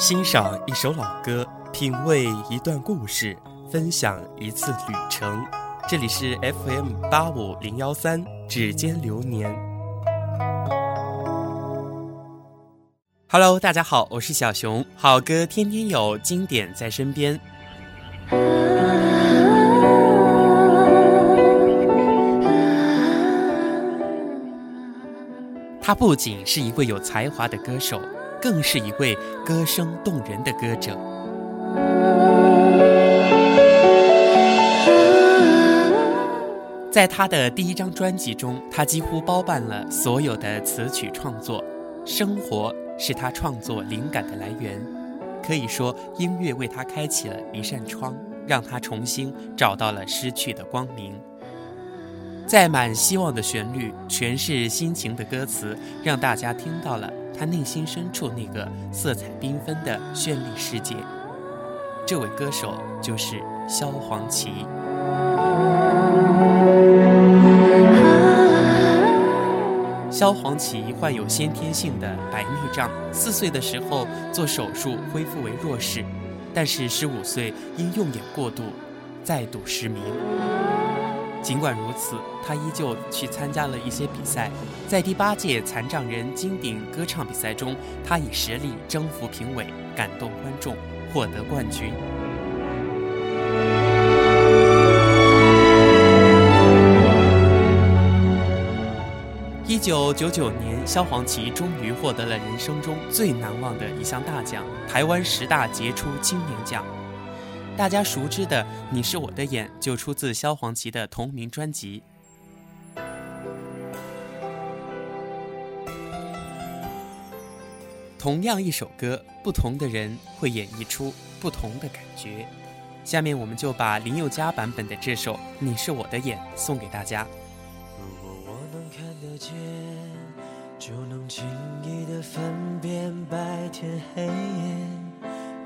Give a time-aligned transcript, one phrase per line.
[0.00, 3.36] 欣赏一首老歌，品味一段故事，
[3.70, 5.44] 分享一次旅程。
[5.86, 9.54] 这里是 FM 八五零幺三，指尖流年。
[13.28, 14.82] Hello，大家好，我是小熊。
[14.96, 17.38] 好歌天天有，经典在身边。
[25.82, 28.00] 他不仅是一位有才华的歌手。
[28.40, 30.98] 更是一位歌声动人的歌者。
[36.90, 41.64] 在他的第一张专辑中，他几乎包办了所有的词曲创作。
[42.04, 44.80] 生活是他创作灵感的来源，
[45.46, 48.16] 可以说音乐为他开启了一扇窗，
[48.46, 51.14] 让他重新找到了失去的光明。
[52.46, 57.12] 载满希望的旋律，诠释心情的歌词，让大家听到了。
[57.40, 60.94] 他内心深处那个色彩缤纷的绚丽世界，
[62.06, 64.66] 这位歌手就是萧煌奇。
[70.10, 76.04] 萧煌奇患有先天性的白内障，四岁的时候做手术恢复为弱视，
[76.52, 78.64] 但是十五岁因用眼过度，
[79.24, 80.02] 再度失明。
[81.42, 84.50] 尽管如此，他依旧去参加了一些比赛。
[84.86, 87.74] 在第八届残障人金鼎歌唱比赛中，
[88.06, 89.66] 他以实力征服评委，
[89.96, 90.76] 感动观众，
[91.12, 91.92] 获得冠军。
[99.66, 106.84] 一九九九年，萧煌奇终于获得了人生中最难忘的一项大奖——台湾十大杰出青年奖。
[107.80, 112.02] 大家熟知的《你是我的眼》就出自萧煌奇的同名专辑。
[118.18, 122.46] 同样一首歌，不同的人会演绎出不同的感觉。
[123.02, 127.26] 下面我们就把林宥嘉版本的这首《你是我的眼》送给大家。
[127.98, 129.54] 如果我能看得见，
[130.78, 131.46] 就能轻
[131.82, 135.09] 易的分辨白天黑夜。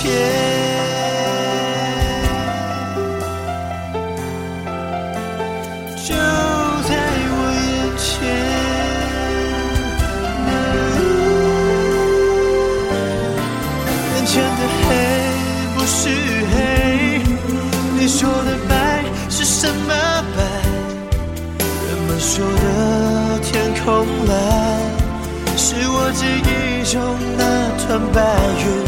[0.00, 0.06] 天
[5.96, 6.14] 就
[6.86, 6.90] 在
[7.34, 7.36] 我
[7.66, 7.68] 眼
[7.98, 8.08] 前，
[14.14, 14.88] 眼前的黑
[15.74, 15.98] 不是
[16.52, 16.56] 黑，
[17.98, 18.72] 你说的白
[19.28, 19.90] 是什么
[20.36, 20.38] 白？
[21.88, 23.50] 人们说的天
[23.84, 24.32] 空蓝，
[25.56, 27.02] 是我记忆中
[27.36, 27.42] 那
[27.84, 28.16] 团白
[28.64, 28.87] 云。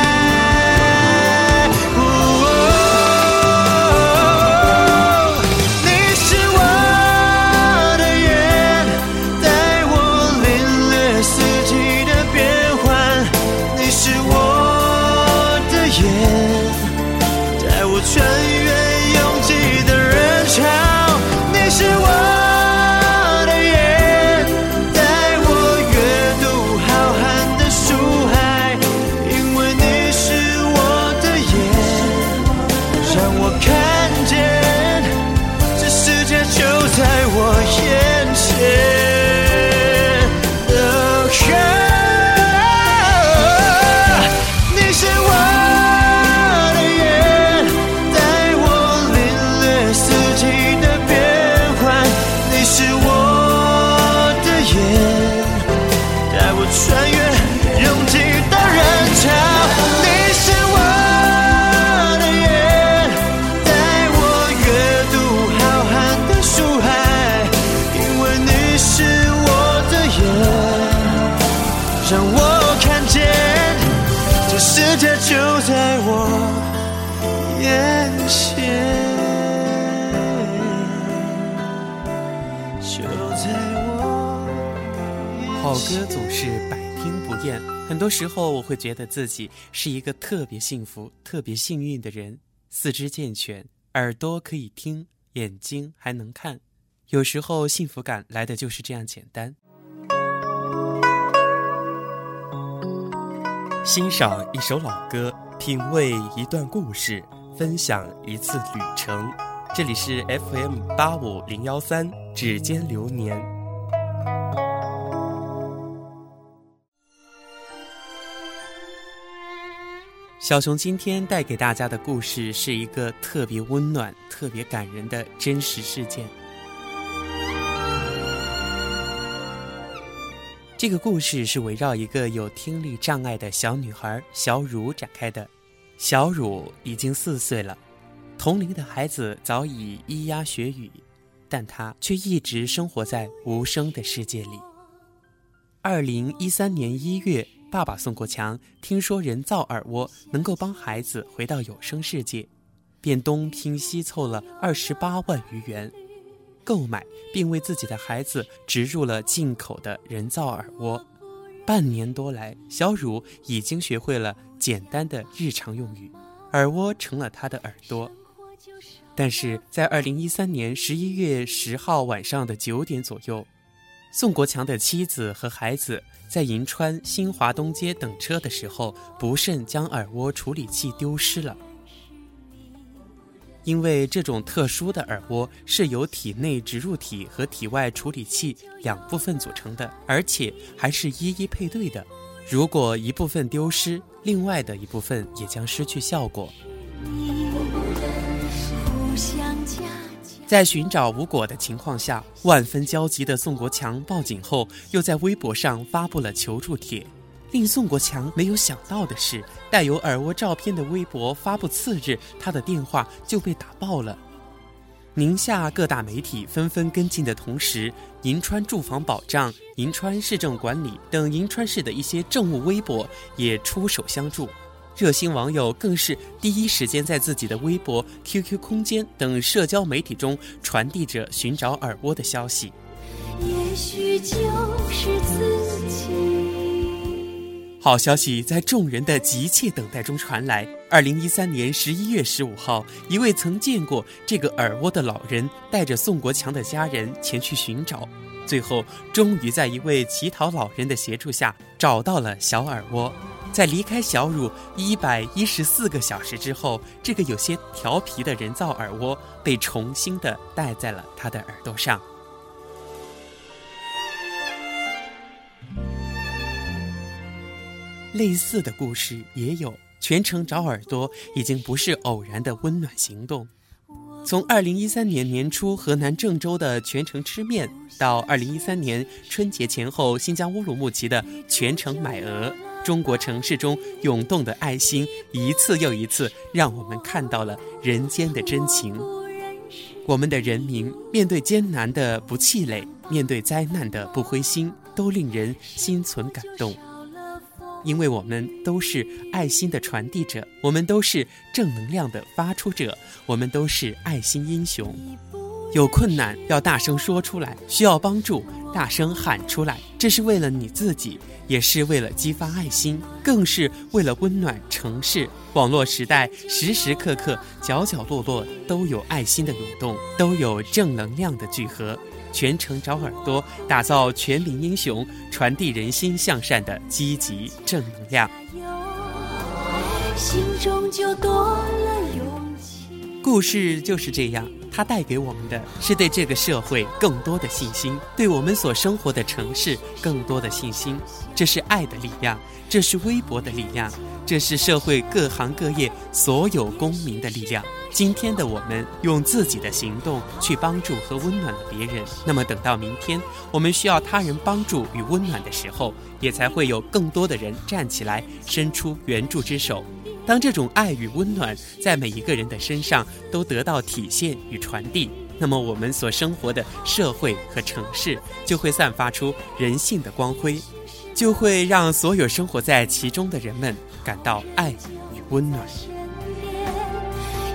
[74.73, 75.35] 世界就
[75.67, 76.07] 在我
[77.61, 79.11] 眼前。
[85.61, 92.39] 好歌总是百听不厌，很多时候我会觉得自己是一个特别幸福、特别幸运的人，
[92.69, 93.65] 四肢健全，
[93.95, 96.61] 耳朵可以听，眼睛还能看，
[97.09, 99.53] 有时候幸福感来的就是这样简单。
[103.83, 107.23] 欣赏一首老歌，品味一段故事，
[107.57, 109.27] 分享一次旅程。
[109.73, 113.35] 这里是 FM 八五零幺三，指尖流年。
[120.39, 126.23] 小熊今天带给大家的故事是一个特别温暖、特别感人的真实事件。
[130.81, 135.47] 这个故事是围绕一个有听力障碍的小女孩小汝展开的。
[135.95, 137.77] 小汝已经四岁了，
[138.35, 140.89] 同龄的孩子早已咿呀学语，
[141.47, 144.59] 但她却一直生活在无声的世界里。
[145.83, 147.47] 二零一三年一月。
[147.71, 152.49] 爸爸宋国强听说人造耳蜗能够帮孩子回到有声世界，
[152.99, 155.91] 便东拼西凑了二十八万余元，
[156.63, 161.05] 购买并为自己的孩子植入了进口的人造耳蜗。
[161.65, 166.11] 半年多来，小汝已经学会了简单的日常用语，
[166.53, 168.11] 耳蜗成了他的耳朵。
[169.15, 173.45] 但是在二零一三年十一月十号晚上的九点左右，
[174.11, 176.03] 宋国强的妻子和孩子。
[176.29, 181.57] 在银川新华东街等车的时候，不慎将耳蜗处理器丢失了。
[183.63, 192.05] 因为这种特殊的耳蜗是由体内植入体和体外处理器两部分组成的，而且还是一一配对的。
[192.49, 196.51] 如果一部分丢失，另外的一部分也将失去效果。
[200.45, 207.05] 在寻找无果的情况下，万分焦急的宋国强报警后，又在微博上发布了求助帖。
[207.51, 214.17] 令宋国强没有想到的是，带有耳蜗照片的微博发布次日，他的电话就被打爆了。
[215.13, 223.05] 宁夏各大媒体纷纷跟进的同时，银川住房保障、银川市政管理等银川市的一些政务微博
[223.35, 224.47] 也出手相助。
[224.95, 232.71] 热心网友更是第一时间在自己的微博、QQ 空间等社交媒体中传递着寻找耳蜗的消息。
[233.41, 234.37] 也许就
[234.89, 236.50] 是自己。
[237.83, 240.67] 好消息在众人的急切等待中传来。
[240.87, 248.07] 二零一三年十一月十五号，一位曾见过这个耳蜗的老人带着宋国强的家人前去寻找，
[248.45, 253.11] 最后终于在一位乞讨老人的协助下找到了小耳蜗。
[253.51, 261.99] 在离开小乳一百一十四个小时之后，这个有些调皮的人造耳蜗被重新的戴在了他的耳朵上。
[268.13, 273.47] 类似的故事也有，全程找耳朵已经不是偶然的温暖行动。
[274.23, 282.53] 从二零一三年年初河南郑州的全程吃面，到二零一三年春节前后新疆乌鲁木齐的全程买鹅。
[282.83, 288.95] 中国城市中涌动的爱心，一次又一次让我们看到了人间的真情。
[290.07, 296.75] 我们的人民面对艰难的不气馁，面对灾难的不灰心，都令人心存感动。
[297.83, 304.95] 因为我们都是爱心的传递者，我们都是正能量的发出者，我们都是爱心英雄。
[305.73, 315.29] 有困难要大声说出来，需要帮助大声喊出来，这是为了你自己，也是为了激发爱心，更是为了温暖城市。
[315.53, 321.97] 网络时代，时时刻刻、角角落落都有爱心的涌动，都有正能量的聚合。
[322.31, 328.29] 全程找耳朵，打造全民英雄，传递人心向善的积极正能量。
[330.15, 332.87] 心中就多了勇气。
[333.23, 334.47] 故事就是这样。
[334.73, 340.97] 它带给我们的是对这个社会更多的信心，对我们所生活的城市更多的信心。
[341.35, 343.91] 这是爱的力量，这是微博的力量，
[344.25, 347.61] 这是社会各行各业所有公民的力量。
[347.91, 353.19] 今天的我们用自己的行动去帮助和温暖了别人，那么等到明天
[353.51, 359.83] 我们需要他人帮助与温暖的时候，也才会有更多的人站起来伸出援助之手。
[360.25, 370.59] 当这种爱与温暖在每一个人的身上都得到体现与传递，那么我们所生活的社会和城市就会散发出人性的光辉，
[371.13, 375.67] 就会让所有生活在其中的人们感到爱与温暖。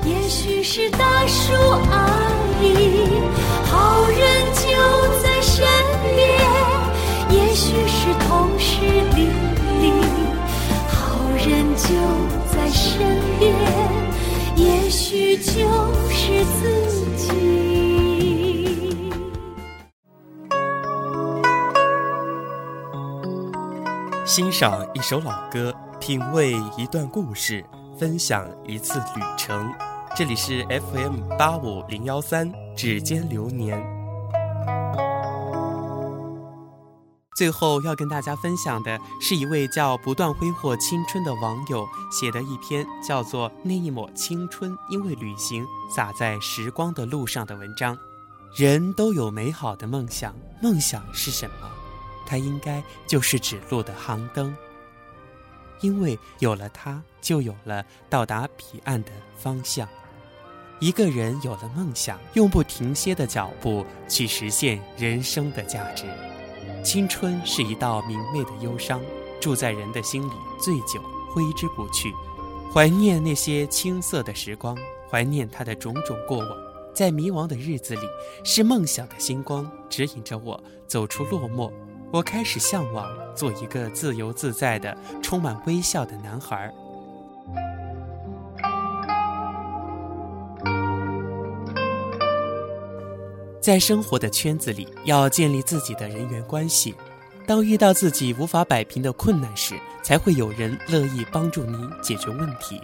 [0.06, 1.52] 也许是大叔
[1.90, 2.30] 阿
[2.62, 2.64] 姨，
[3.64, 4.20] 好人
[4.54, 4.68] 就
[5.20, 5.66] 在身
[6.14, 6.16] 边。
[7.28, 8.86] 也许是同时
[9.16, 9.28] 淋
[9.82, 9.84] 漓，
[10.88, 10.96] 好
[11.36, 11.88] 人就
[12.54, 13.52] 在身边，
[14.54, 15.52] 也许就
[16.08, 16.60] 是自
[17.16, 17.26] 己。
[24.24, 27.64] 欣赏一首老歌，品味一段故事，
[27.98, 29.72] 分享一次旅程。
[30.16, 33.78] 这里是 FM 八五零幺三，指尖流年。
[37.36, 47.94] 最后要跟大家分享的是一位叫“不断挥霍青春”的网友写的一篇叫做《那一抹青春因为旅行洒在时光的路上》的文章。
[48.56, 51.70] 人都有美好的梦想，梦想是什么？
[52.24, 54.56] 它应该就是指路的航灯，
[55.82, 59.86] 因为有了它，就有了到达彼岸的方向。
[60.78, 66.04] 一个人有了梦想，用不停歇的脚步去实现人生的价值。
[66.84, 69.00] 青春是一道明媚的忧伤，
[69.40, 72.12] 住在人的心里最久，挥之不去。
[72.72, 74.76] 怀念那些青涩的时光，
[75.10, 76.48] 怀念他的种种过往。
[76.94, 78.02] 在迷茫的日子里，
[78.44, 81.72] 是梦想的星光指引着我走出落寞。
[82.12, 86.72] 我开始向往做一个自由自在的、充满微笑的男孩。
[93.66, 96.94] 在生活的圈子里，要建立自己的人缘关系。
[97.44, 102.80] 当遇到自己无法摆平的困难时，才会有人乐意帮助你解决问题。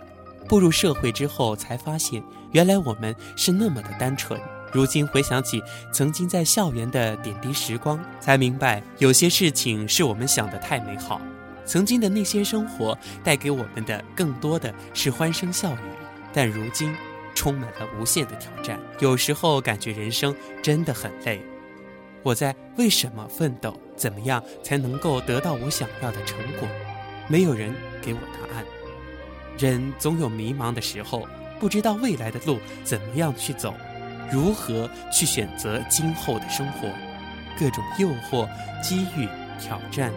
[0.49, 2.21] 步入社会之后，才发现
[2.51, 4.41] 原来我们是那么的单纯。
[4.73, 5.63] 如今回想起
[5.93, 11.21] 曾经在校园的点滴时光，才明白有些事情是我们想的太美好。
[11.65, 15.91] 曾经的那些生活带给我们的更多的是欢声笑语，
[16.33, 16.93] 但如今。
[17.35, 21.41] 充满了无限的挑战，有时候感觉人生真的很累。
[22.23, 23.77] 我在为什么奋斗？
[23.97, 26.69] 怎么样才能够得到我想要的成果？
[27.29, 28.65] 没有人给我答案。
[29.59, 31.27] 人总有迷茫的时候，
[31.61, 33.75] 不知道未来的路怎么样去走，
[34.31, 36.89] 如何去选择今后的生活？
[37.59, 38.49] 各种诱惑、
[38.83, 39.29] 机遇、
[39.61, 40.11] 挑战，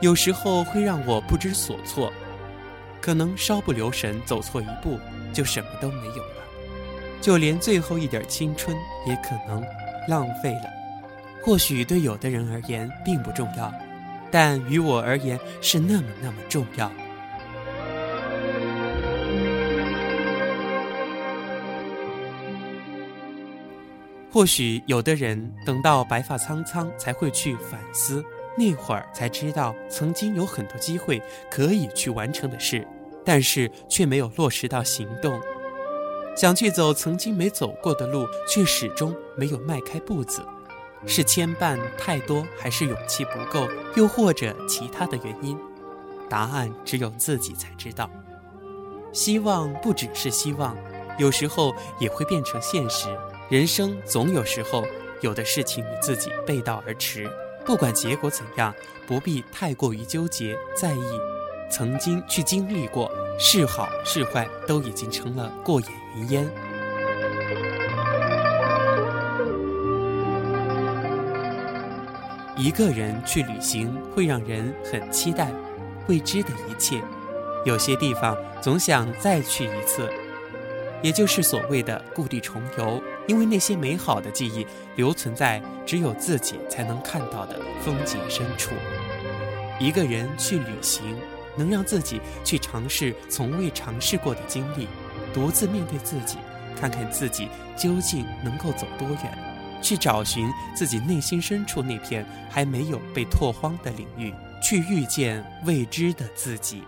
[0.00, 2.12] 有时候会让我不知所措。
[3.02, 4.98] 可能稍不留神，走错一步。
[5.32, 6.44] 就什么都没有了，
[7.22, 9.64] 就连最后一点青春也可能
[10.06, 10.64] 浪费了。
[11.42, 13.72] 或许对有的人而言并不重要，
[14.30, 16.92] 但于我而言是那么那么重要。
[24.30, 28.22] 或许有的人等到白发苍苍才会去反思，
[28.56, 32.86] 那会儿才知道曾经有很多机会可以去完成的事。
[33.24, 35.40] 但是却没有落实到行动，
[36.36, 40.42] 想去走曾经没走过的路，却始终没有迈开步子，
[41.06, 45.56] 是牵绊太多，还是勇气不够，又或者其他的原因？
[46.28, 48.10] 答案只有自己才知道。
[49.12, 50.76] 希望不只是希望，
[51.16, 53.06] 有时候也会变成现实。
[53.48, 54.84] 人生总有时候，
[55.20, 57.30] 有的事情与自己背道而驰，
[57.64, 58.74] 不管结果怎样，
[59.06, 61.20] 不必太过于纠结在意。
[61.70, 66.50] 曾经去经历过，是好是坏，都已经成了过眼云烟。
[72.56, 75.50] 一个人去旅行，会让人很期待
[76.08, 77.02] 未知的一切。
[77.64, 80.08] 有些地方总想再去一次，
[81.00, 88.72] 也就是所谓的故地重游，因为那些美好的记忆留存在只有自己才能看到的风景深处。
[89.80, 91.16] 一个人去旅行。
[91.54, 94.88] 能让自己去尝试从未尝试过的经历，
[95.34, 96.38] 独自面对自己，
[96.74, 99.38] 看看自己究竟能够走多远，
[99.82, 106.82] 去找寻自己内心深处那片还没有被拓荒的领域，去遇见未知的自己。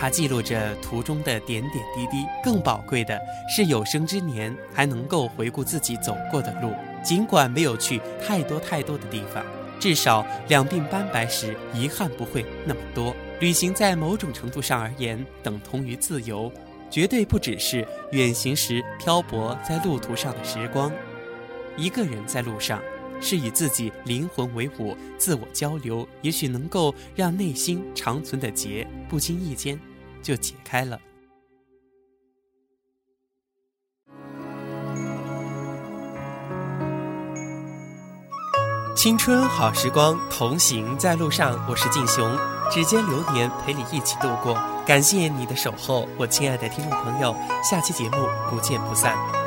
[0.00, 3.20] 它记录着途中的点点滴滴，更宝贵的
[3.54, 6.72] 是有生之年还能够回顾自己走过的路，
[7.04, 9.44] 尽管没有去太多太多的地方。
[9.78, 13.14] 至少两鬓斑白时，遗憾不会那么多。
[13.40, 16.50] 旅行在某种程度上而言，等同于自由，
[16.90, 20.90] 绝对不只是远行时漂泊在路途上的时光。
[21.76, 22.82] 一个人在路上，
[23.20, 29.78] 是与自己灵魂为伍，自我交流，也许能够让内心长存的结，不经意间
[30.22, 30.98] 就解开了。
[38.96, 41.58] 青春好时光，同行在路上。
[41.70, 42.36] 我是静雄，
[42.70, 44.54] 指尖流年陪你一起度过。
[44.86, 49.39] 感谢你的守候，我亲爱的听众朋友，下期节目不见不散。